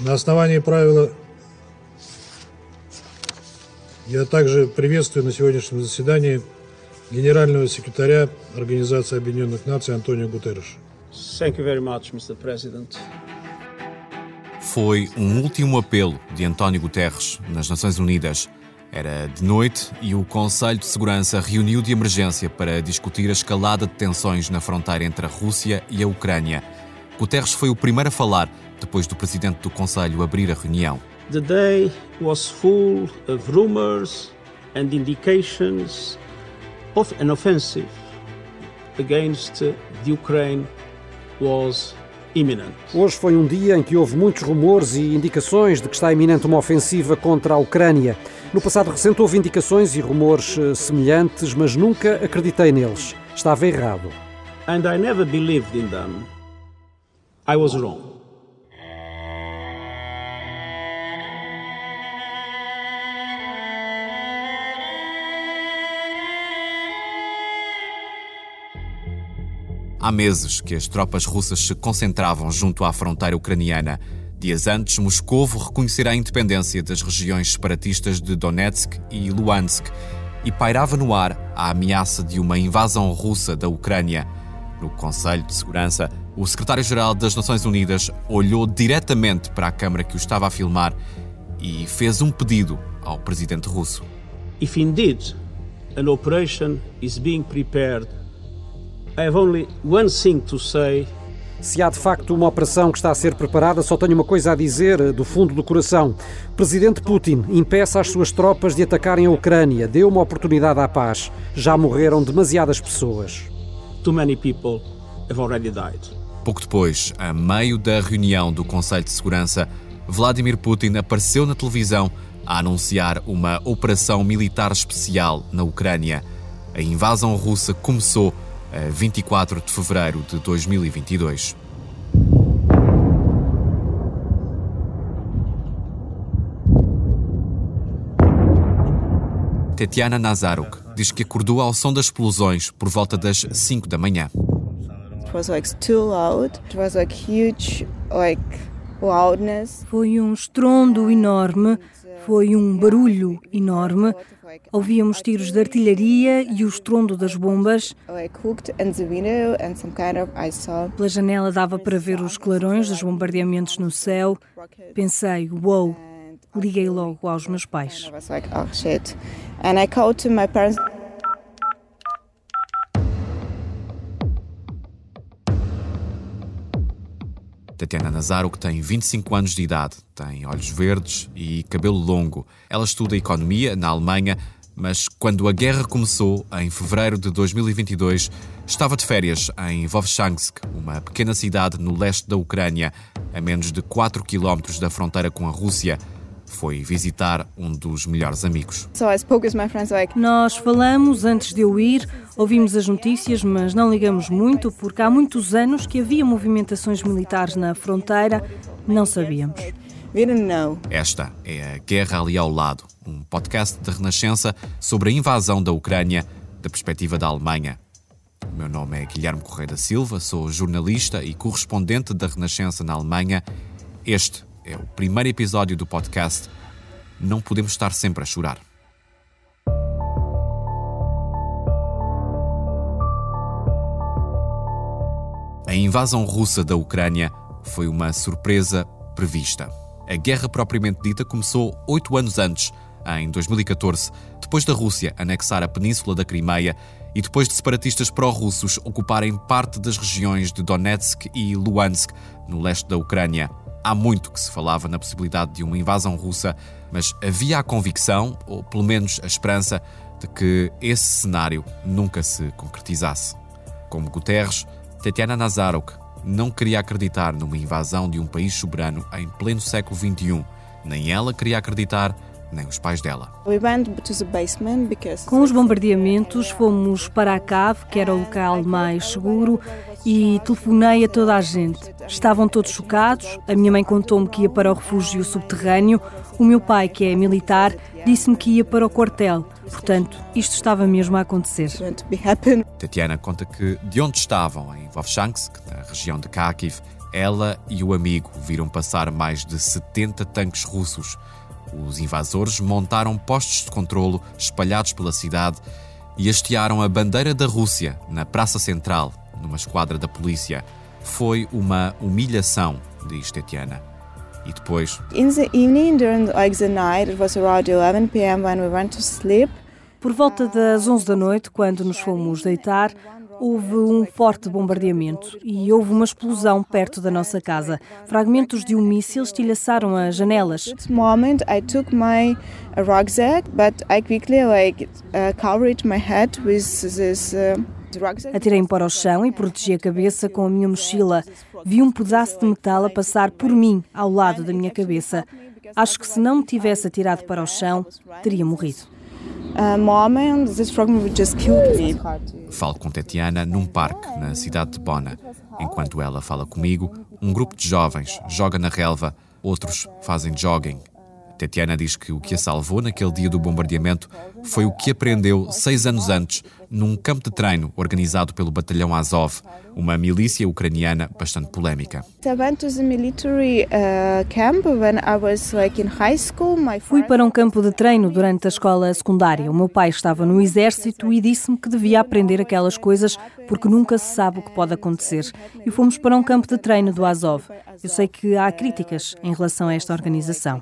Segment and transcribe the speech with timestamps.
[0.00, 1.10] На основании правила
[4.06, 6.42] я также приветствую на сегодняшнем заседании
[7.10, 10.76] генерального секретаря Организации Объединенных Наций Антонио Гутерреша.
[11.12, 12.34] Thank you very much, Mr.
[12.34, 12.96] President.
[14.60, 18.48] Foi um último apelo de António Guterres nas Nações Unidas.
[18.90, 23.86] Era de noite e o Conselho de Segurança reuniu de emergência para discutir a escalada
[23.86, 26.62] de tensões na fronteira entre a Rússia e a Ucrânia.
[27.18, 28.48] Guterres foi o primeiro a falar
[28.79, 30.99] depois do presidente do Conselho abrir a reunião.
[31.31, 34.31] The day was full of rumors
[34.75, 36.17] and indications
[36.95, 37.87] of an offensive
[38.99, 39.75] against the
[40.11, 40.67] Ukraine
[41.39, 41.95] was
[42.35, 42.73] imminent.
[42.93, 46.45] Hoje foi um dia em que houve muitos rumores e indicações de que está iminente
[46.45, 48.17] uma ofensiva contra a Ucrânia.
[48.53, 53.15] No passado recente houve indicações e rumores eh, semelhantes, mas nunca acreditei neles.
[53.35, 54.09] Estava errado.
[54.67, 56.25] And I never believed in them.
[57.47, 58.08] I was wrong.
[70.01, 73.99] Há meses que as tropas russas se concentravam junto à fronteira ucraniana.
[74.39, 79.87] Dias antes, Moscovo reconhecerá a independência das regiões separatistas de Donetsk e Luhansk
[80.45, 84.25] e pairava no ar a ameaça de uma invasão russa da Ucrânia.
[84.81, 90.15] No Conselho de Segurança, o secretário-geral das Nações Unidas olhou diretamente para a câmara que
[90.15, 90.95] o estava a filmar
[91.59, 94.01] e fez um pedido ao presidente russo.
[94.61, 95.35] If indeed
[95.97, 98.07] an operation is being prepared,
[101.61, 104.53] Se há de facto uma operação que está a ser preparada, só tenho uma coisa
[104.53, 106.15] a dizer eh, do fundo do coração.
[106.55, 109.87] Presidente Putin, impeça as suas tropas de atacarem a Ucrânia.
[109.87, 111.31] Dê uma oportunidade à paz.
[111.53, 113.49] Já morreram demasiadas pessoas.
[114.03, 114.81] too many people
[115.29, 115.99] have already died.
[116.43, 119.67] Pouco depois, a meio da reunião do Conselho de Segurança,
[120.07, 122.09] Vladimir Putin apareceu na televisão
[122.45, 126.23] a anunciar uma operação militar especial na Ucrânia.
[126.73, 128.33] A invasão russa começou
[128.73, 131.55] a 24 de fevereiro de 2022.
[139.75, 144.29] Tetiana Nazaruk diz que acordou ao som das explosões por volta das 5 da manhã.
[145.23, 146.59] It was like too loud.
[146.69, 148.68] It was like huge, like.
[149.89, 151.77] Foi um estrondo enorme,
[152.25, 154.13] foi um barulho enorme.
[154.71, 157.95] Ouvíamos tiros de artilharia e o estrondo das bombas.
[160.51, 160.89] Saw.
[160.89, 164.37] Pela janela dava para ver os clarões dos bombardeamentos no céu.
[164.93, 165.95] Pensei, uou, wow.
[166.55, 168.09] liguei logo aos meus pais.
[168.11, 169.15] Was like, oh shit.
[169.63, 170.77] And I called to my parents.
[177.79, 182.45] Tatiana Nazaro, que tem 25 anos de idade, tem olhos verdes e cabelo longo.
[182.69, 184.37] Ela estuda economia na Alemanha,
[184.75, 188.29] mas quando a guerra começou, em fevereiro de 2022,
[188.67, 192.91] estava de férias em Vovchansk, uma pequena cidade no leste da Ucrânia,
[193.33, 195.97] a menos de 4 quilómetros da fronteira com a Rússia.
[196.49, 198.89] Foi visitar um dos melhores amigos.
[200.15, 205.09] Nós falamos antes de eu ir, ouvimos as notícias, mas não ligamos muito porque há
[205.09, 208.43] muitos anos que havia movimentações militares na fronteira,
[208.87, 209.61] não sabíamos.
[210.89, 215.71] Esta é a Guerra Ali ao Lado, um podcast de Renascença sobre a invasão da
[215.71, 216.25] Ucrânia
[216.61, 217.79] da perspectiva da Alemanha.
[218.51, 222.93] O meu nome é Guilherme Correia da Silva, sou jornalista e correspondente da Renascença na
[222.93, 223.43] Alemanha.
[224.03, 226.47] Este é o primeiro episódio do podcast
[227.19, 228.59] Não Podemos Estar Sempre a Chorar.
[235.67, 237.31] A invasão russa da Ucrânia
[237.63, 238.85] foi uma surpresa
[239.15, 239.69] prevista.
[240.07, 242.71] A guerra propriamente dita começou oito anos antes,
[243.17, 246.75] em 2014, depois da Rússia anexar a península da Crimeia
[247.15, 252.11] e depois de separatistas pró-russos ocuparem parte das regiões de Donetsk e Luhansk,
[252.47, 253.49] no leste da Ucrânia.
[253.89, 256.55] Há muito que se falava na possibilidade de uma invasão russa,
[256.91, 259.81] mas havia a convicção, ou pelo menos a esperança,
[260.19, 263.35] de que esse cenário nunca se concretizasse.
[263.89, 264.67] Como Guterres,
[265.01, 265.93] Tatiana Nazaruk
[266.23, 270.45] não queria acreditar numa invasão de um país soberano em pleno século XXI.
[270.85, 272.15] Nem ela queria acreditar,
[272.51, 273.31] nem os pais dela.
[275.25, 279.59] Com os bombardeamentos, fomos para a cave, que era o local mais seguro,
[280.05, 281.93] e telefonei a toda a gente.
[282.07, 283.39] Estavam todos chocados.
[283.47, 286.01] A minha mãe contou-me que ia para o refúgio subterrâneo.
[286.37, 287.73] O meu pai, que é militar,
[288.05, 289.45] disse-me que ia para o quartel.
[289.69, 291.69] Portanto, isto estava mesmo a acontecer.
[292.77, 296.79] Tatiana conta que de onde estavam, em Vovchansk, na região de Kharkiv,
[297.13, 301.17] Ela e o amigo viram passar mais de 70 tanques russos.
[301.73, 305.57] Os invasores montaram postos de controlo espalhados pela cidade
[306.17, 310.63] e hastearam a bandeira da Rússia na Praça Central, numa esquadra da polícia.
[311.01, 313.81] Foi uma humilhação, diz Tetiana.
[314.45, 315.01] E depois.
[315.13, 318.43] In the evening, during like the night, it was around 11 p.m.
[318.43, 319.49] when we went to sleep.
[319.99, 322.93] Por volta das 11 da noite, quando nos fomos deitar,
[323.39, 327.79] houve um forte bombardeamento e houve uma explosão perto da nossa casa.
[328.05, 330.67] Fragmentos de um míssil estilhaçaram as janelas.
[330.67, 332.37] At that moment, I took my
[332.77, 337.78] rucksack, but I quickly like uh, covered my head with this uh.
[338.33, 341.23] Atirei-me para o chão e protegi a cabeça com a minha mochila.
[341.65, 345.25] Vi um pedaço de metal a passar por mim, ao lado da minha cabeça.
[345.75, 347.85] Acho que se não me tivesse atirado para o chão,
[348.23, 348.83] teria morrido.
[352.49, 355.17] Falo com Tetiana num parque na cidade de Bona.
[355.59, 356.91] Enquanto ela fala comigo,
[357.21, 360.79] um grupo de jovens joga na relva, outros fazem jogging.
[361.37, 364.09] Tetiana diz que o que a salvou naquele dia do bombardeamento
[364.43, 369.41] foi o que aprendeu seis anos antes num campo de treino organizado pelo Batalhão Azov,
[369.75, 372.03] uma milícia ucraniana bastante polémica.
[372.25, 376.57] I went to the military uh, camp when I was like in high school.
[376.57, 379.49] My Fui para um campo de treino durante a escola secundária.
[379.49, 383.17] O meu pai estava no exército e disse-me que devia aprender aquelas coisas
[383.47, 385.31] porque nunca se sabe o que pode acontecer.
[385.65, 387.43] E fomos para um campo de treino do Azov.
[387.81, 390.61] Eu sei que há críticas em relação a esta organização.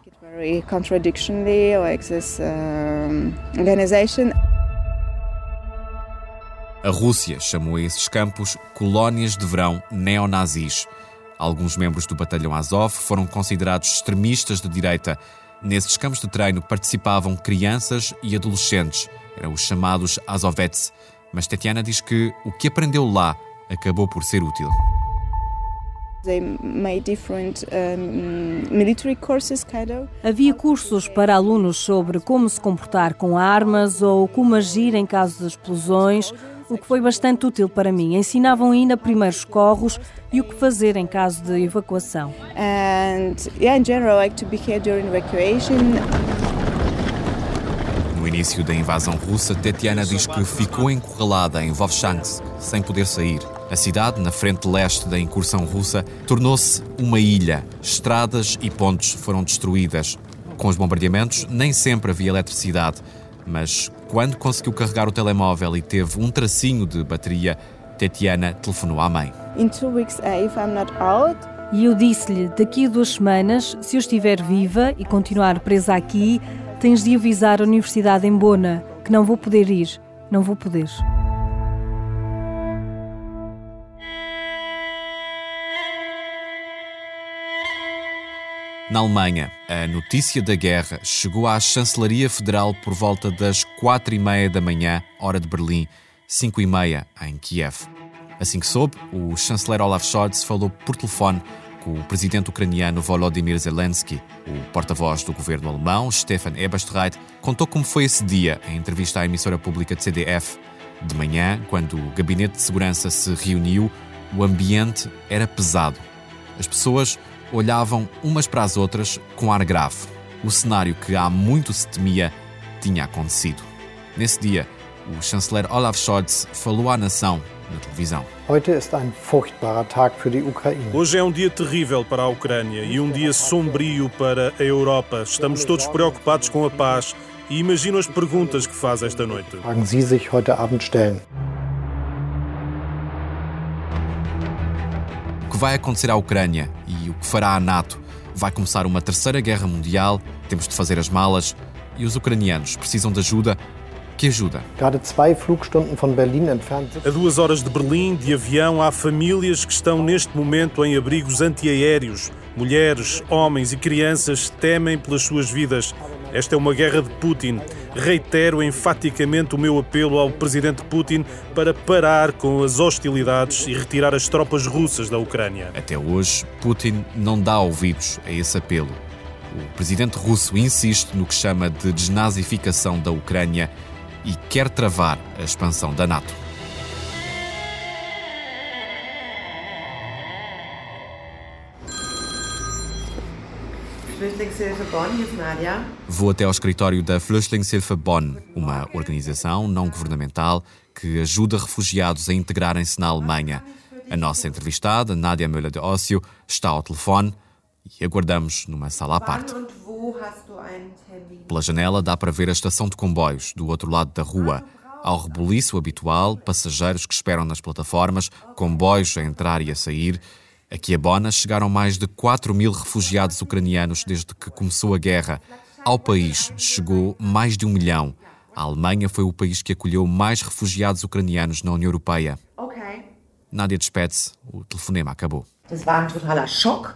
[6.84, 10.88] A Rússia chamou a esses campos colónias de verão neonazis.
[11.38, 15.18] Alguns membros do batalhão Azov foram considerados extremistas de direita.
[15.62, 20.94] Nesses campos de treino participavam crianças e adolescentes, eram os chamados Azovets.
[21.34, 23.36] Mas Tetiana diz que o que aprendeu lá
[23.70, 24.70] acabou por ser útil.
[30.24, 35.40] Havia cursos para alunos sobre como se comportar com armas ou como agir em caso
[35.40, 36.34] de explosões,
[36.69, 38.16] o que foi bastante útil para mim.
[38.16, 40.00] Ensinavam ainda primeiros corros
[40.31, 42.34] e o que fazer em caso de evacuação.
[42.56, 45.78] And yeah, in general, like to be here during evacuation.
[48.18, 53.40] No início da invasão russa, Tetiana diz que ficou encurralada em Vovchansk, sem poder sair.
[53.72, 57.64] A cidade, na frente leste da incursão russa, tornou-se uma ilha.
[57.81, 60.18] Estradas e pontes foram destruídas.
[60.58, 62.98] Com os bombardeamentos, nem sempre havia eletricidade.
[63.46, 67.57] Mas quando conseguiu carregar o telemóvel e teve um tracinho de bateria,
[67.98, 69.33] Tetiana telefonou à mãe.
[69.57, 71.38] In two weeks, if I'm not out,
[71.71, 76.42] E eu disse-lhe: daqui a duas semanas, se eu estiver viva e continuar presa aqui,
[76.80, 80.00] tens de avisar a universidade em Bona que não vou poder ir.
[80.31, 80.89] Não vou poder.
[88.89, 94.19] Na Alemanha, a notícia da guerra chegou à Chancelaria Federal por volta das quatro e
[94.19, 95.86] meia da manhã, hora de Berlim,
[96.25, 97.86] cinco e meia em Kiev.
[98.39, 101.42] Assim que soube, o chanceler Olaf Scholz falou por telefone
[101.84, 104.22] com o presidente ucraniano Volodymyr Zelensky.
[104.48, 109.25] O porta-voz do governo alemão, Stefan Eberstreit, contou como foi esse dia em entrevista à
[109.25, 110.57] emissora pública de CDF.
[111.01, 113.92] De manhã, quando o gabinete de segurança se reuniu,
[114.33, 116.00] o ambiente era pesado.
[116.57, 117.19] As pessoas
[117.51, 119.95] olhavam umas para as outras com ar grave.
[120.44, 122.31] O cenário que há muito se temia
[122.81, 123.61] tinha acontecido.
[124.16, 124.68] Nesse dia,
[125.18, 128.25] o chanceler Olaf Scholz falou à nação na televisão.
[128.47, 130.83] Heute ist ein furchtbarer Tag für die Ukraine.
[130.94, 135.23] Hoje é um dia terrível para a Ucrânia e um dia sombrio para a Europa.
[135.23, 137.16] Estamos todos preocupados com a paz
[137.49, 139.57] e imagino as perguntas que faz esta noite.
[145.45, 146.69] O que vai acontecer à Ucrânia
[147.18, 148.00] que fará a NATO?
[148.36, 151.56] Vai começar uma terceira guerra mundial, temos de fazer as malas
[151.97, 153.57] e os ucranianos precisam de ajuda.
[154.18, 154.64] Que ajuda?
[157.06, 161.40] A duas horas de Berlim, de avião, há famílias que estão neste momento em abrigos
[161.40, 162.31] antiaéreos.
[162.56, 165.94] Mulheres, homens e crianças temem pelas suas vidas.
[166.38, 167.60] Esta é uma guerra de Putin.
[167.96, 171.26] Reitero enfaticamente o meu apelo ao presidente Putin
[171.56, 175.72] para parar com as hostilidades e retirar as tropas russas da Ucrânia.
[175.76, 178.92] Até hoje, Putin não dá ouvidos a esse apelo.
[179.56, 183.72] O presidente russo insiste no que chama de desnazificação da Ucrânia
[184.24, 186.32] e quer travar a expansão da NATO.
[194.38, 195.86] Flüchtlingshilfe Bonn.
[196.08, 200.64] Vou até ao escritório da Flüchtlingshilfe Bonn, uma organização não governamental
[200.94, 203.64] que ajuda refugiados a integrarem-se na Alemanha.
[204.12, 207.34] A nossa entrevistada, Nádia Müller de Ócio, está ao telefone
[208.00, 209.56] e aguardamos numa sala à parte.
[211.48, 214.64] Pela janela dá para ver a estação de comboios do outro lado da rua.
[215.04, 220.22] Ao rebuliço habitual, passageiros que esperam nas plataformas, comboios a entrar e a sair.
[220.69, 225.42] Aqui a Bona chegaram mais de 4 mil refugiados ucranianos desde que começou a guerra.
[225.86, 228.14] Ao país chegou mais de um milhão.
[228.54, 232.38] A Alemanha foi o país que acolheu mais refugiados ucranianos na União Europeia.
[232.57, 233.06] Okay.
[233.50, 235.45] Nádia despede-se, o telefonema acabou.
[235.69, 236.95] Das war ein totaler Schock.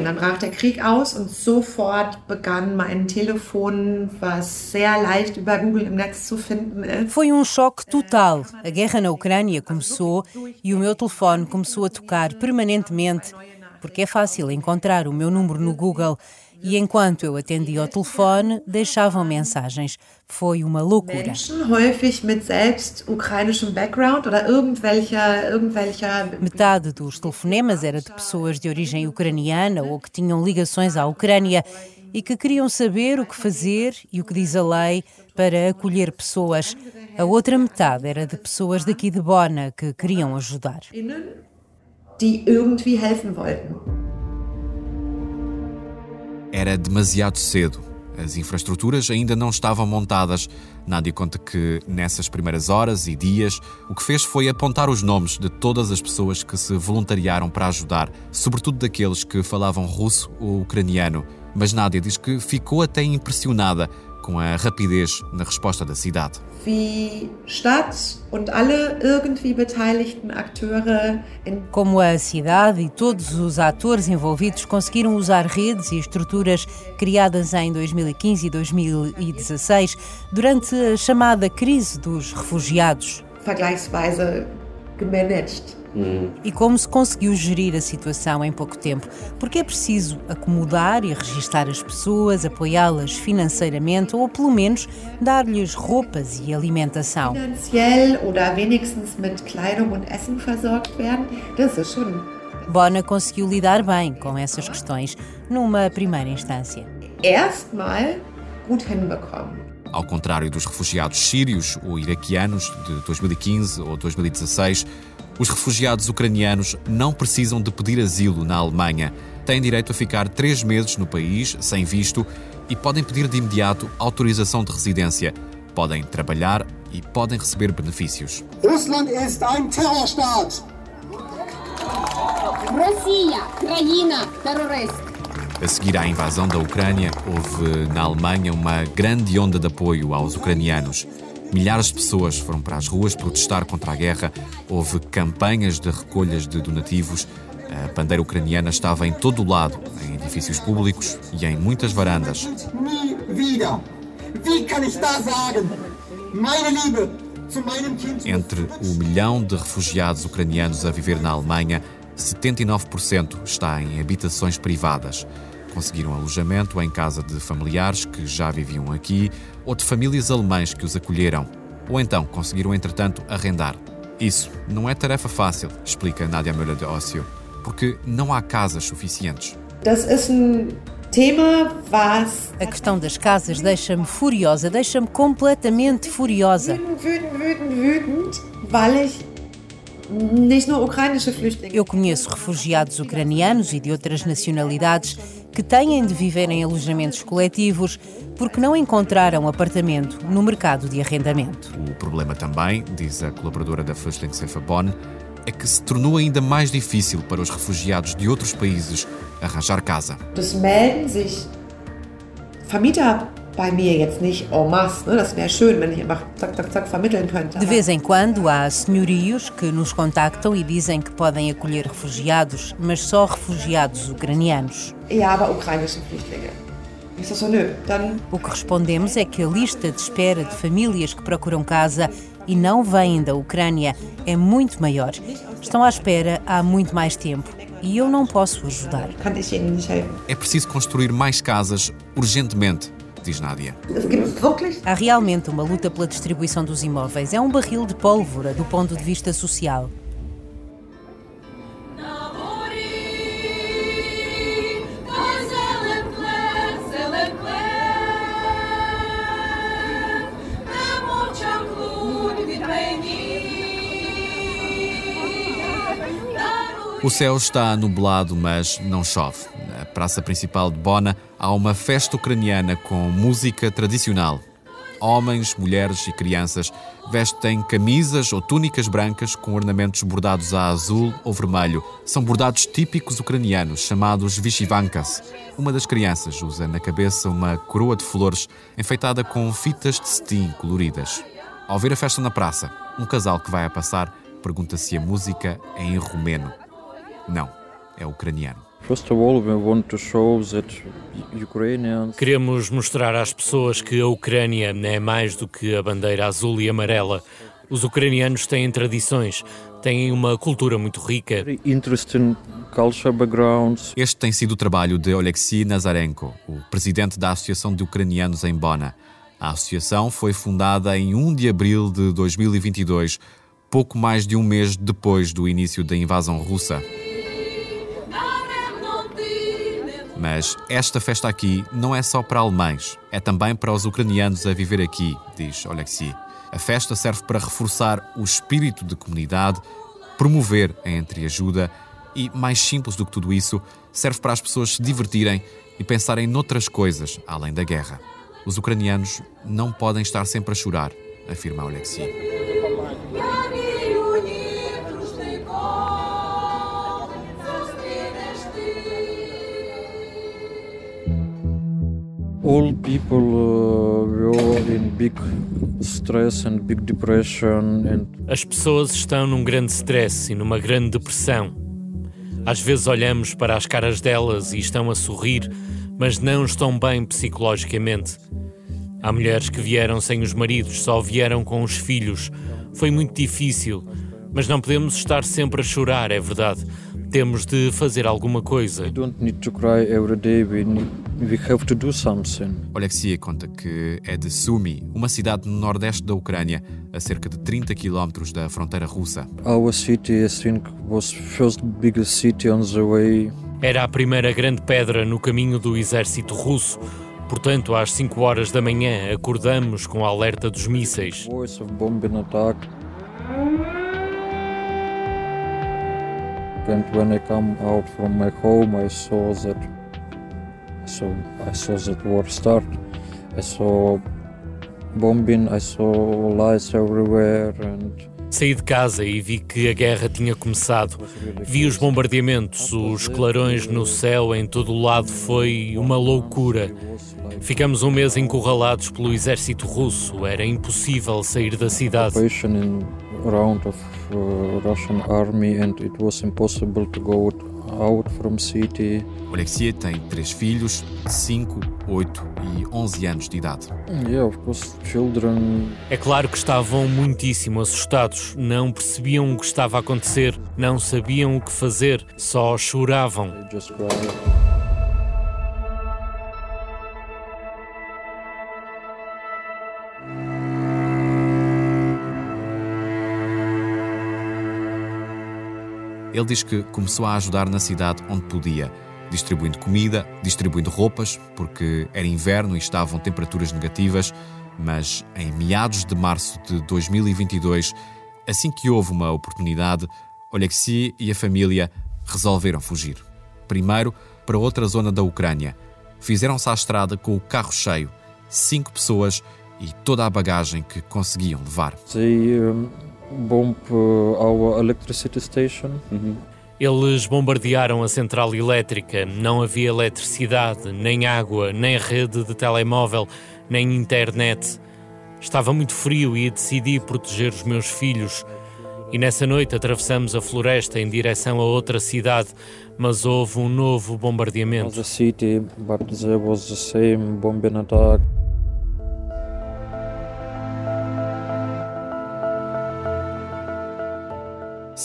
[0.00, 5.58] Und dann brach der Krieg aus und sofort begann mein Telefon, was sehr leicht über
[5.58, 7.12] Google im Netz zu finden ist.
[7.12, 8.46] Foi um choque total.
[8.64, 10.24] A guerra na Ucrânia começou
[10.64, 13.34] e o meu telefone começou a tocar permanentemente,
[13.82, 16.16] porque é fácil encontrar o meu número no Google.
[16.62, 19.98] E enquanto eu atendia ao telefone, deixavam mensagens.
[20.28, 21.26] Foi uma loucura.
[21.26, 28.60] Menschen häufig mit selbst ukrainischem Background oder irgendwelcher, irgendwelcher Metade dos telefonemas era de pessoas
[28.60, 31.64] de origem ucraniana ou que tinham ligações à Ucrânia
[32.12, 35.02] e que queriam saber o que fazer e o que diz a lei
[35.34, 36.76] para acolher pessoas.
[37.16, 40.80] A outra metade era de pessoas daqui de Bona que queriam ajudar.
[42.20, 43.74] die irgendwie helfen wollten.
[46.52, 47.80] Era demasiado cedo.
[48.18, 50.48] As infraestruturas ainda não estavam montadas.
[50.86, 55.38] Nádia conta que, nessas primeiras horas e dias, o que fez foi apontar os nomes
[55.38, 60.60] de todas as pessoas que se voluntariaram para ajudar, sobretudo daqueles que falavam russo ou
[60.60, 61.24] ucraniano.
[61.54, 63.88] Mas Nádia diz que ficou até impressionada
[64.20, 66.40] com a rapidez na resposta da cidade.
[71.70, 76.66] Como a cidade e todos os atores envolvidos conseguiram usar redes e estruturas
[76.98, 79.96] criadas em 2015 e 2016
[80.32, 83.24] durante a chamada crise dos refugiados.
[83.44, 84.46] vergleichsweise
[84.98, 85.79] gemanagt.
[86.44, 89.08] E como se conseguiu gerir a situação em pouco tempo?
[89.38, 94.88] Porque é preciso acomodar e registar as pessoas, apoiá-las financeiramente ou pelo menos
[95.20, 97.34] dar-lhes roupas e alimentação.
[97.34, 102.20] Finanziell oder wenigstens mit Kleidung und Essen versorgt werden, das ist schon
[102.68, 105.16] Bona conseguiu lidar bem com essas questões
[105.48, 106.86] numa primeira instância.
[107.22, 108.20] erstmal
[108.68, 109.70] gut hinbekommen.
[109.92, 114.86] Ao contrário dos refugiados sírios ou iraquianos de 2015 ou 2016,
[115.40, 119.10] os refugiados ucranianos não precisam de pedir asilo na Alemanha.
[119.46, 122.26] Têm direito a ficar três meses no país, sem visto,
[122.68, 125.32] e podem pedir de imediato autorização de residência.
[125.74, 128.44] Podem trabalhar e podem receber benefícios.
[135.62, 140.36] A seguir à invasão da Ucrânia, houve na Alemanha uma grande onda de apoio aos
[140.36, 141.06] ucranianos.
[141.52, 144.32] Milhares de pessoas foram para as ruas protestar contra a guerra,
[144.68, 147.26] houve campanhas de recolhas de donativos.
[147.68, 152.48] A bandeira ucraniana estava em todo o lado, em edifícios públicos e em muitas varandas.
[152.80, 153.80] Nie wieder.
[154.44, 155.68] Wie kann ich da sagen?
[156.32, 157.10] Meine Liebe
[157.48, 158.26] zu meinem Kind.
[158.26, 161.82] Entre o milhão de refugiados ucranianos a viver na Alemanha,
[162.16, 165.26] 79% está em habitações privadas.
[165.74, 169.30] Conseguiram alojamento em casa de familiares que já viviam aqui
[169.64, 171.46] ou de famílias alemãs que os acolheram.
[171.88, 173.76] Ou então conseguiram, entretanto, arrendar.
[174.18, 177.26] Isso não é tarefa fácil, explica Nádia Müller de Ócio,
[177.64, 179.58] porque não há casas suficientes.
[182.60, 186.78] A questão das casas deixa-me furiosa, deixa-me completamente furiosa.
[191.72, 195.16] Eu conheço refugiados ucranianos e de outras nacionalidades
[195.52, 197.98] que têm de viver em alojamentos coletivos
[198.40, 201.70] porque não encontraram apartamento no mercado de arrendamento.
[201.86, 204.88] O problema também, diz a colaboradora da Flüchtlingshilfe Bonn,
[205.44, 209.06] é que se tornou ainda mais difícil para os refugiados de outros países
[209.42, 210.16] arranjar casa.
[210.34, 211.46] Das melden sich
[212.66, 213.28] Vermieter
[213.58, 215.06] bei mir jetzt nicht en masse.
[215.06, 215.16] Ne?
[215.16, 217.58] Das wäre schön, wenn ich einfach zack, zack, zack vermitteln könnte.
[217.58, 222.74] De vez em quando há senhorios que nos contactam e dizem que podem acolher refugiados,
[222.78, 224.94] mas só refugiados ucranianos.
[225.10, 226.69] Ja, aber ukrainische Flüchtlinge.
[228.30, 232.10] O que respondemos é que a lista de espera de famílias que procuram casa
[232.46, 233.94] e não vêm da Ucrânia
[234.26, 235.12] é muito maior.
[235.60, 237.48] Estão à espera há muito mais tempo
[237.82, 239.08] e eu não posso ajudar.
[240.28, 243.76] É preciso construir mais casas urgentemente, diz Nádia.
[244.84, 247.32] Há realmente uma luta pela distribuição dos imóveis.
[247.32, 249.90] É um barril de pólvora do ponto de vista social.
[267.02, 269.46] O céu está nublado, mas não chove.
[269.68, 274.38] Na praça principal de Bona há uma festa ucraniana com música tradicional.
[275.00, 276.70] Homens, mulheres e crianças
[277.10, 281.82] vestem camisas ou túnicas brancas com ornamentos bordados a azul ou vermelho.
[282.04, 285.22] São bordados típicos ucranianos, chamados vishivankas.
[285.56, 290.52] Uma das crianças usa na cabeça uma coroa de flores enfeitada com fitas de cetim
[290.58, 291.24] coloridas.
[291.66, 295.00] Ao ver a festa na praça, um casal que vai a passar pergunta se a
[295.00, 296.52] música é em romeno.
[297.32, 297.48] Não,
[297.96, 298.70] é ucraniano.
[302.18, 306.68] Queremos mostrar às pessoas que a Ucrânia é mais do que a bandeira azul e
[306.68, 307.22] amarela.
[307.68, 309.44] Os ucranianos têm tradições,
[309.80, 311.44] têm uma cultura muito rica.
[313.96, 318.54] Este tem sido o trabalho de Oleksiy Nazarenko, o presidente da Associação de Ucranianos em
[318.54, 318.94] Bona.
[319.38, 323.20] A associação foi fundada em 1 de abril de 2022,
[323.70, 326.82] pouco mais de um mês depois do início da invasão russa.
[330.20, 334.52] Mas esta festa aqui não é só para alemães, é também para os ucranianos a
[334.52, 336.14] viver aqui, diz Oleksiy.
[336.52, 339.58] A festa serve para reforçar o espírito de comunidade,
[340.18, 341.70] promover a entreajuda
[342.14, 345.42] e, mais simples do que tudo isso, serve para as pessoas se divertirem
[345.78, 347.98] e pensarem noutras coisas além da guerra.
[348.44, 350.92] Os ucranianos não podem estar sempre a chorar,
[351.30, 353.39] afirma Oleksiy.
[362.50, 365.12] All people uh, in big
[365.80, 371.54] stress and big depression and As pessoas estão num grande stress e numa grande depressão.
[372.44, 375.48] Às vezes olhamos para as caras delas e estão a sorrir,
[375.96, 378.18] mas não estão bem psicologicamente.
[379.00, 382.32] Há mulheres que vieram sem os maridos, só vieram com os filhos.
[382.74, 383.84] Foi muito difícil,
[384.34, 386.66] mas não podemos estar sempre a chorar, é verdade.
[387.10, 388.84] Temos de fazer alguma coisa.
[388.84, 390.86] we don't need to cry every day we need,
[391.20, 396.04] we have to do something Oleksiy conta que é de Sumy, uma cidade no nordeste
[396.04, 399.26] da Ucrânia, a cerca de 30 quilómetros da fronteira russa.
[399.44, 404.62] our city i think was first biggest city on the way Era a primeira grande
[404.62, 406.78] pedra no caminho do exército russo.
[407.28, 411.26] Portanto, às 5 horas da manhã, acordamos com o alerta dos mísseis.
[411.26, 412.56] voice of bombing attack
[416.68, 419.56] and when i come out from my home i saw that
[420.84, 421.14] so
[421.46, 422.64] i saw that war start
[423.36, 423.98] i saw
[424.96, 425.92] bombing i saw
[426.36, 430.96] lights everywhere and Saí de casa e vi que a guerra tinha começado.
[431.42, 435.08] Vi os bombardeamentos, os clarões no céu em todo o lado.
[435.08, 436.72] Foi uma loucura.
[437.40, 440.24] Ficamos um mês encurralados pelo exército russo.
[440.24, 442.14] Era impossível sair da cidade.
[443.24, 443.76] Round of
[444.12, 447.30] uh, Russian army and it was impossible to go
[447.80, 449.04] out from city.
[449.30, 452.22] Oleksiy tem três filhos, 5, 8
[452.58, 453.68] e 11 anos de idade.
[454.08, 455.70] Yeah, of course, children.
[455.88, 458.34] É claro que estavam muitíssimo assustados.
[458.36, 463.32] Não percebiam o que estava a acontecer, não sabiam o que fazer, só choravam.
[476.12, 478.72] Ele diz que começou a ajudar na cidade onde podia,
[479.10, 484.12] distribuindo comida, distribuindo roupas, porque era inverno e estavam temperaturas negativas,
[484.58, 487.72] mas em meados de março de 2022,
[488.28, 489.86] assim que houve uma oportunidade,
[490.32, 491.70] Oleksiy e a família
[492.04, 492.96] resolveram fugir.
[493.46, 493.94] Primeiro
[494.26, 495.56] para outra zona da Ucrânia.
[496.00, 497.90] Fizeram-se à estrada com o carro cheio,
[498.28, 499.22] cinco pessoas
[499.60, 501.74] e toda a bagagem que conseguiam levar.
[501.74, 502.68] They um,
[503.10, 505.70] bomb uh, our electricity station.
[506.58, 509.06] Eles bombardearam a central elétrica.
[509.06, 513.08] Não havia eletricidade, nem água, nem rede de telemóvel,
[513.48, 514.60] nem internet.
[515.20, 518.24] Estava muito frio e decidi proteger os meus filhos.
[518.92, 522.28] E nessa noite atravessamos a floresta em direção a outra cidade,
[522.76, 524.74] mas houve um novo bombardeamento.
[524.74, 528.02] The city, but there was the same bombing attack.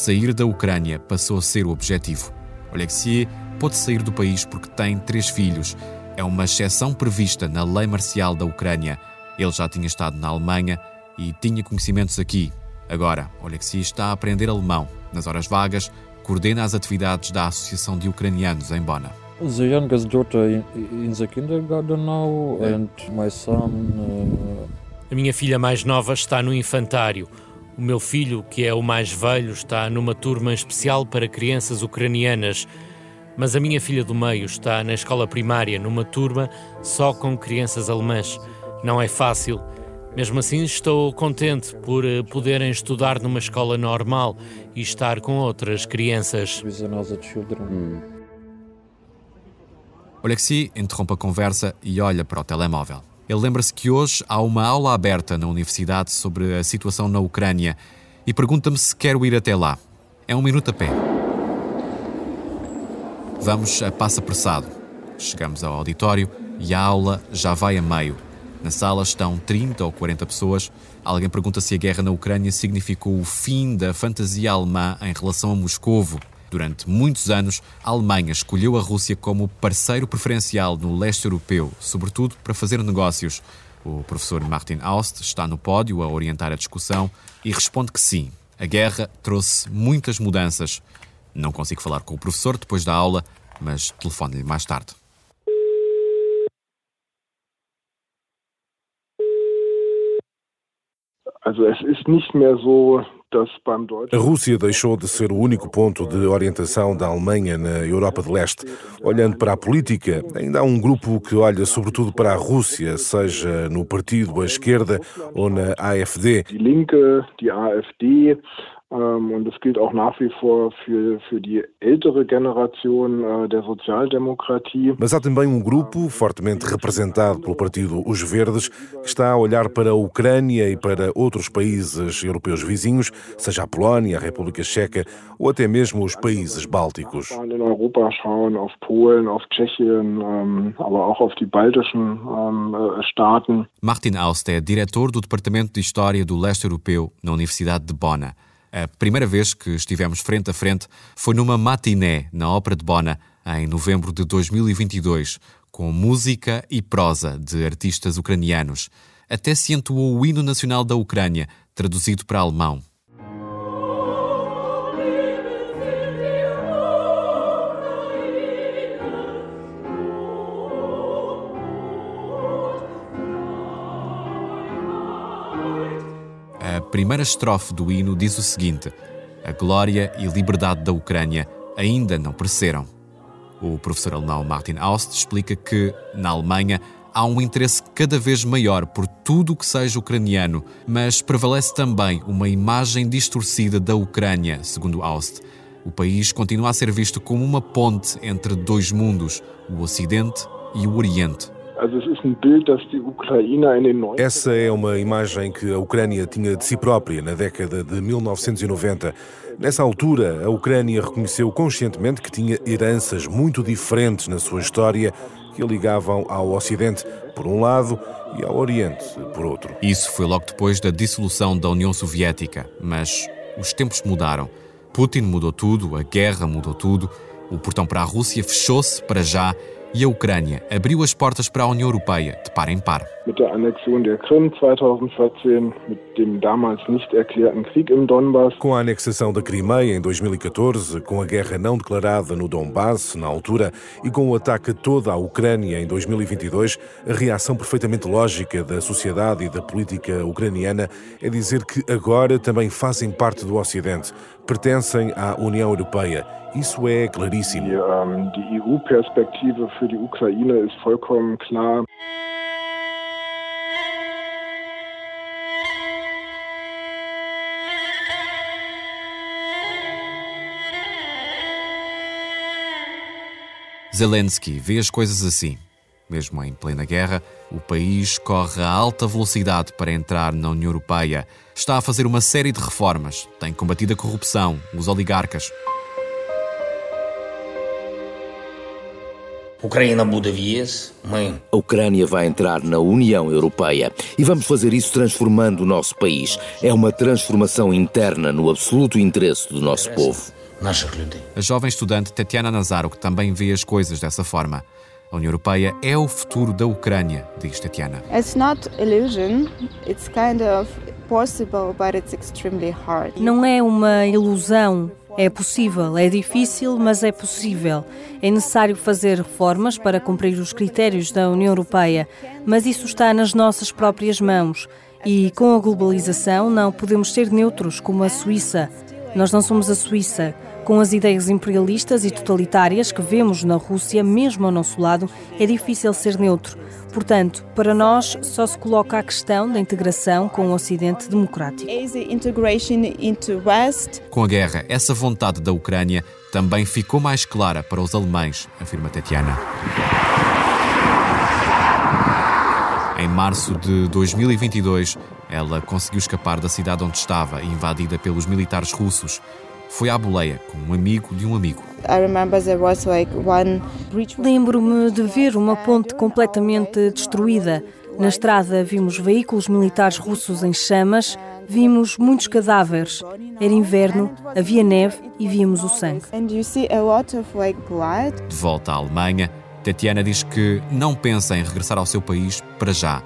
[0.05, 2.31] Sair da Ucrânia passou a ser o objetivo.
[2.71, 3.27] Oleksiy
[3.59, 5.75] pôde sair do país porque tem três filhos.
[6.15, 8.99] É uma exceção prevista na lei marcial da Ucrânia.
[9.39, 10.79] Ele já tinha estado na Alemanha
[11.17, 12.53] e tinha conhecimentos aqui.
[12.87, 14.87] Agora, Oleksiy está a aprender alemão.
[15.11, 15.91] Nas horas vagas,
[16.21, 19.09] coordena as atividades da Associação de Ucranianos em Bona.
[19.39, 20.63] The youngest daughter in,
[21.03, 23.71] in the kindergarten now, and my son.
[23.97, 24.67] Uh,
[25.11, 27.27] A minha filha mais nova está no infantário.
[27.77, 32.65] O meu filho, que é o mais velho, está numa turma especial para crianças ucranianas.
[33.35, 36.49] Mas a minha filha do meio está na escola primária, numa turma
[36.81, 38.39] só com crianças alemãs.
[38.81, 39.59] Não é fácil.
[40.15, 44.37] Mesmo assim, estou contente por eh, poderem estudar numa escola normal
[44.73, 46.63] e estar com outras crianças.
[50.23, 53.14] Alexei interrompe a conversa e olha para o telemóvel.
[53.27, 57.75] Ele lembra-se que hoje há uma aula aberta na universidade sobre a situação na Ucrânia
[58.25, 59.79] e pergunta-me se quero ir até lá.
[60.27, 60.89] É um minuto a pé.
[63.41, 64.67] Vamos a passo apressado.
[65.17, 68.15] Chegamos ao auditório e a aula já vai a meio.
[68.63, 70.71] Na sala estão 30 ou 40 pessoas.
[71.03, 75.51] Alguém pergunta se a guerra na Ucrânia significou o fim da fantasia alemã em relação
[75.51, 76.19] a Moscovo.
[76.55, 82.37] Durante muitos anos, a Alemanha escolheu a Rússia como parceiro preferencial no leste europeu, sobretudo
[82.41, 83.43] para fazer negócios.
[83.83, 87.11] O professor Martin Aust está no pódio a orientar a discussão
[87.43, 90.81] e responde que sim, a guerra trouxe muitas mudanças.
[91.33, 93.21] Não consigo falar com o professor depois da aula,
[93.59, 94.95] mas telefone-lhe mais tarde.
[101.43, 103.05] Also es ist nicht mehr so
[104.11, 108.31] A Rússia deixou de ser o único ponto de orientação da Alemanha na Europa de
[108.31, 108.65] Leste.
[109.03, 113.69] Olhando para a política, ainda há um grupo que olha sobretudo para a Rússia, seja
[113.69, 114.99] no partido à esquerda
[115.33, 116.43] ou na AfD.
[116.43, 116.95] Die Linke,
[117.39, 118.37] die AfD,
[118.91, 123.63] Ähm, und das gilt auch nach wie vor für, für die ältere Generation äh, der
[123.63, 124.93] Sozialdemokratie.
[124.99, 129.69] Mas há também um grupo fortemente representado pelo partido Os Verdes que está a olhar
[129.69, 135.03] para a Ucrânia e para outros países europeus vizinhos, seja a Polónia, a República Checa
[135.39, 137.31] ou até mesmo os países bálticos.
[137.31, 143.03] In Europa schauen auf Polen, auf Tschechien, ähm, aber auch auf die baltischen ähm, äh,
[143.03, 143.67] Staaten.
[143.81, 148.35] Martin Aust é diretor do Departamento de História do Leste Europeu na Universidade de Bona.
[148.77, 150.85] A primeira vez que estivemos frente a frente
[151.15, 155.39] foi numa matiné na Ópera de Bona, em novembro de 2022,
[155.71, 158.89] com música e prosa de artistas ucranianos.
[159.29, 162.83] Até se entoou o hino nacional da Ucrânia, traduzido para alemão.
[176.95, 178.89] Primeira estrofe do hino diz o seguinte:
[179.43, 182.87] A glória e liberdade da Ucrânia ainda não pereceram.
[183.61, 186.79] O professor alemão Martin Aust explica que, na Alemanha,
[187.13, 192.23] há um interesse cada vez maior por tudo o que seja ucraniano, mas prevalece também
[192.25, 195.41] uma imagem distorcida da Ucrânia, segundo Aust.
[195.85, 200.87] O país continua a ser visto como uma ponte entre dois mundos, o Ocidente e
[200.87, 201.54] o Oriente.
[204.17, 209.13] Essa é uma imagem que a Ucrânia tinha de si própria na década de 1990.
[209.59, 215.13] Nessa altura, a Ucrânia reconheceu conscientemente que tinha heranças muito diferentes na sua história
[215.55, 217.99] que a ligavam ao Ocidente, por um lado,
[218.37, 219.73] e ao Oriente, por outro.
[219.81, 224.49] Isso foi logo depois da dissolução da União Soviética, mas os tempos mudaram.
[224.91, 227.09] Putin mudou tudo, a guerra mudou tudo,
[227.49, 229.55] o portão para a Rússia fechou-se para já
[229.95, 233.01] e a Ucrânia abriu as portas para a União Europeia de par em par.
[233.25, 238.53] Mit der Annexion der Krim 2014, mit dem damals nicht erklärten Krieg im Donbass.
[238.59, 243.25] Com a anexação da Crimeia em 2014, com a guerra não declarada no Donbass na
[243.25, 243.71] altura
[244.03, 246.77] e com o ataque a toda a Ucrânia em 2022,
[247.07, 250.89] a reação perfeitamente lógica da sociedade e da política ucraniana
[251.21, 254.13] é dizer que agora também fazem parte do Ocidente,
[254.45, 256.25] pertencem à União Europeia.
[256.55, 257.67] Isso é claríssimo.
[257.67, 261.83] Die, ähm, die EU-Perspektive für die Ukraine ist vollkommen klar.
[273.91, 275.57] Zelensky vê as coisas assim.
[276.09, 281.27] Mesmo em plena guerra, o país corre a alta velocidade para entrar na União Europeia.
[281.55, 283.27] Está a fazer uma série de reformas.
[283.39, 285.51] Tem combatido a corrupção, os oligarcas.
[291.51, 296.37] A Ucrânia vai entrar na União Europeia e vamos fazer isso transformando o nosso país.
[296.61, 300.21] É uma transformação interna no absoluto interesse do nosso povo.
[301.35, 304.63] A jovem estudante Tatiana Nazaruk também vê as coisas dessa forma.
[305.11, 308.03] A União Europeia é o futuro da Ucrânia, diz Tatiana.
[308.11, 309.47] It's not illusion,
[309.87, 310.67] it's kind of
[311.07, 313.13] possible, but it's extremely hard.
[313.17, 317.85] Não é uma ilusão, é possível, é difícil, mas é possível.
[318.21, 322.07] É necessário fazer reformas para cumprir os critérios da União Europeia,
[322.45, 324.67] mas isso está nas nossas próprias mãos.
[325.05, 328.71] E com a globalização não podemos ser neutros como a Suíça.
[329.15, 330.33] Nós não somos a Suíça.
[330.65, 335.07] Com as ideias imperialistas e totalitárias que vemos na Rússia, mesmo ao nosso lado,
[335.39, 336.57] é difícil ser neutro.
[336.91, 341.69] Portanto, para nós só se coloca a questão da integração com o Ocidente democrático.
[344.09, 348.89] Com a guerra, essa vontade da Ucrânia também ficou mais clara para os alemães, afirma
[348.89, 349.37] Tatiana.
[352.97, 354.97] Em março de 2022,
[355.29, 359.21] ela conseguiu escapar da cidade onde estava, invadida pelos militares russos.
[359.69, 361.61] Foi à boleia com um amigo de um amigo.
[364.17, 367.63] Lembro-me de ver uma ponte completamente destruída.
[367.99, 373.01] Na estrada vimos veículos militares russos em chamas, vimos muitos cadáveres.
[373.39, 376.05] Era inverno, havia neve e víamos o sangue.
[378.27, 379.31] De volta à Alemanha,
[379.63, 383.01] Tatiana diz que não pensa em regressar ao seu país para já.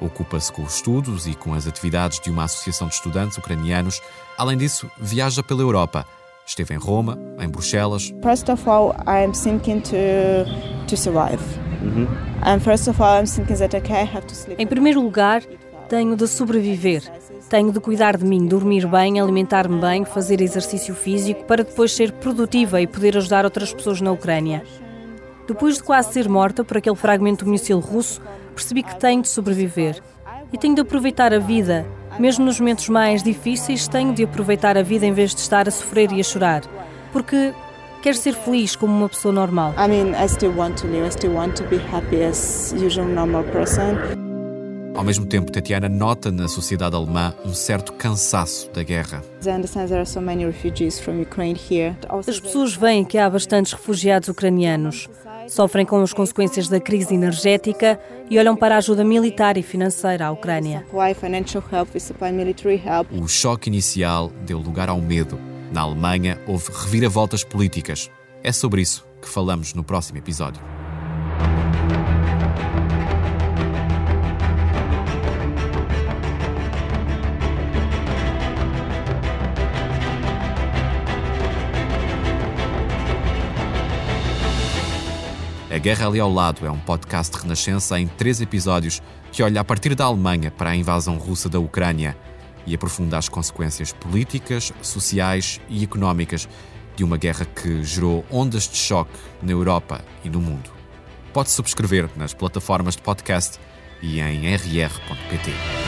[0.00, 4.00] Ocupa-se com os estudos e com as atividades de uma associação de estudantes ucranianos.
[4.36, 6.06] Além disso, viaja pela Europa.
[6.46, 8.14] Esteve em Roma, em Bruxelas.
[8.22, 11.42] First of all, I am thinking to to survive.
[12.42, 14.62] And first of all, I'm thinking that okay, I have to sleep.
[14.62, 15.42] Em primeiro lugar,
[15.88, 17.02] tenho de sobreviver.
[17.48, 22.12] Tenho de cuidar de mim, dormir bem, alimentar-me bem, fazer exercício físico para depois ser
[22.12, 24.62] produtiva e poder ajudar outras pessoas na Ucrânia.
[25.46, 28.20] Depois de quase ser morta por aquele fragmento do míssil russo,
[28.58, 30.02] percebi que tenho de sobreviver.
[30.52, 31.86] E tenho de aproveitar a vida.
[32.18, 35.70] Mesmo nos momentos mais difíceis, tenho de aproveitar a vida em vez de estar a
[35.70, 36.62] sofrer e a chorar.
[37.12, 37.54] Porque
[38.02, 39.74] quero ser feliz como uma pessoa normal.
[39.78, 41.06] I mean, I still want to live.
[41.06, 43.96] I still want to be happy as usual normal person.
[44.96, 49.22] Ao mesmo tempo, Tatiana nota na sociedade alemã um certo cansaço da guerra.
[49.46, 51.96] I understand there are so many refugees from Ukraine here.
[52.08, 55.08] As pessoas veem que há bastantes refugiados ucranianos.
[55.48, 57.98] Sofrem com as consequências da crise energética
[58.30, 60.84] e olham para a ajuda militar e financeira à Ucrânia.
[60.86, 63.10] Supply financial help, we supply military help.
[63.12, 65.40] O choque inicial deu lugar ao medo.
[65.72, 68.10] Na Alemanha houve reviravoltas políticas.
[68.42, 70.77] É sobre isso que falamos no próximo episódio.
[85.70, 89.60] A Guerra Ali ao Lado é um podcast de renascença em três episódios que olha
[89.60, 92.16] a partir da Alemanha para a invasão russa da Ucrânia
[92.66, 96.48] e aprofunda as consequências políticas, sociais e económicas
[96.96, 100.70] de uma guerra que gerou ondas de choque na Europa e no mundo.
[101.34, 103.60] Pode subscrever nas plataformas de podcast
[104.00, 105.87] e em rr.pt.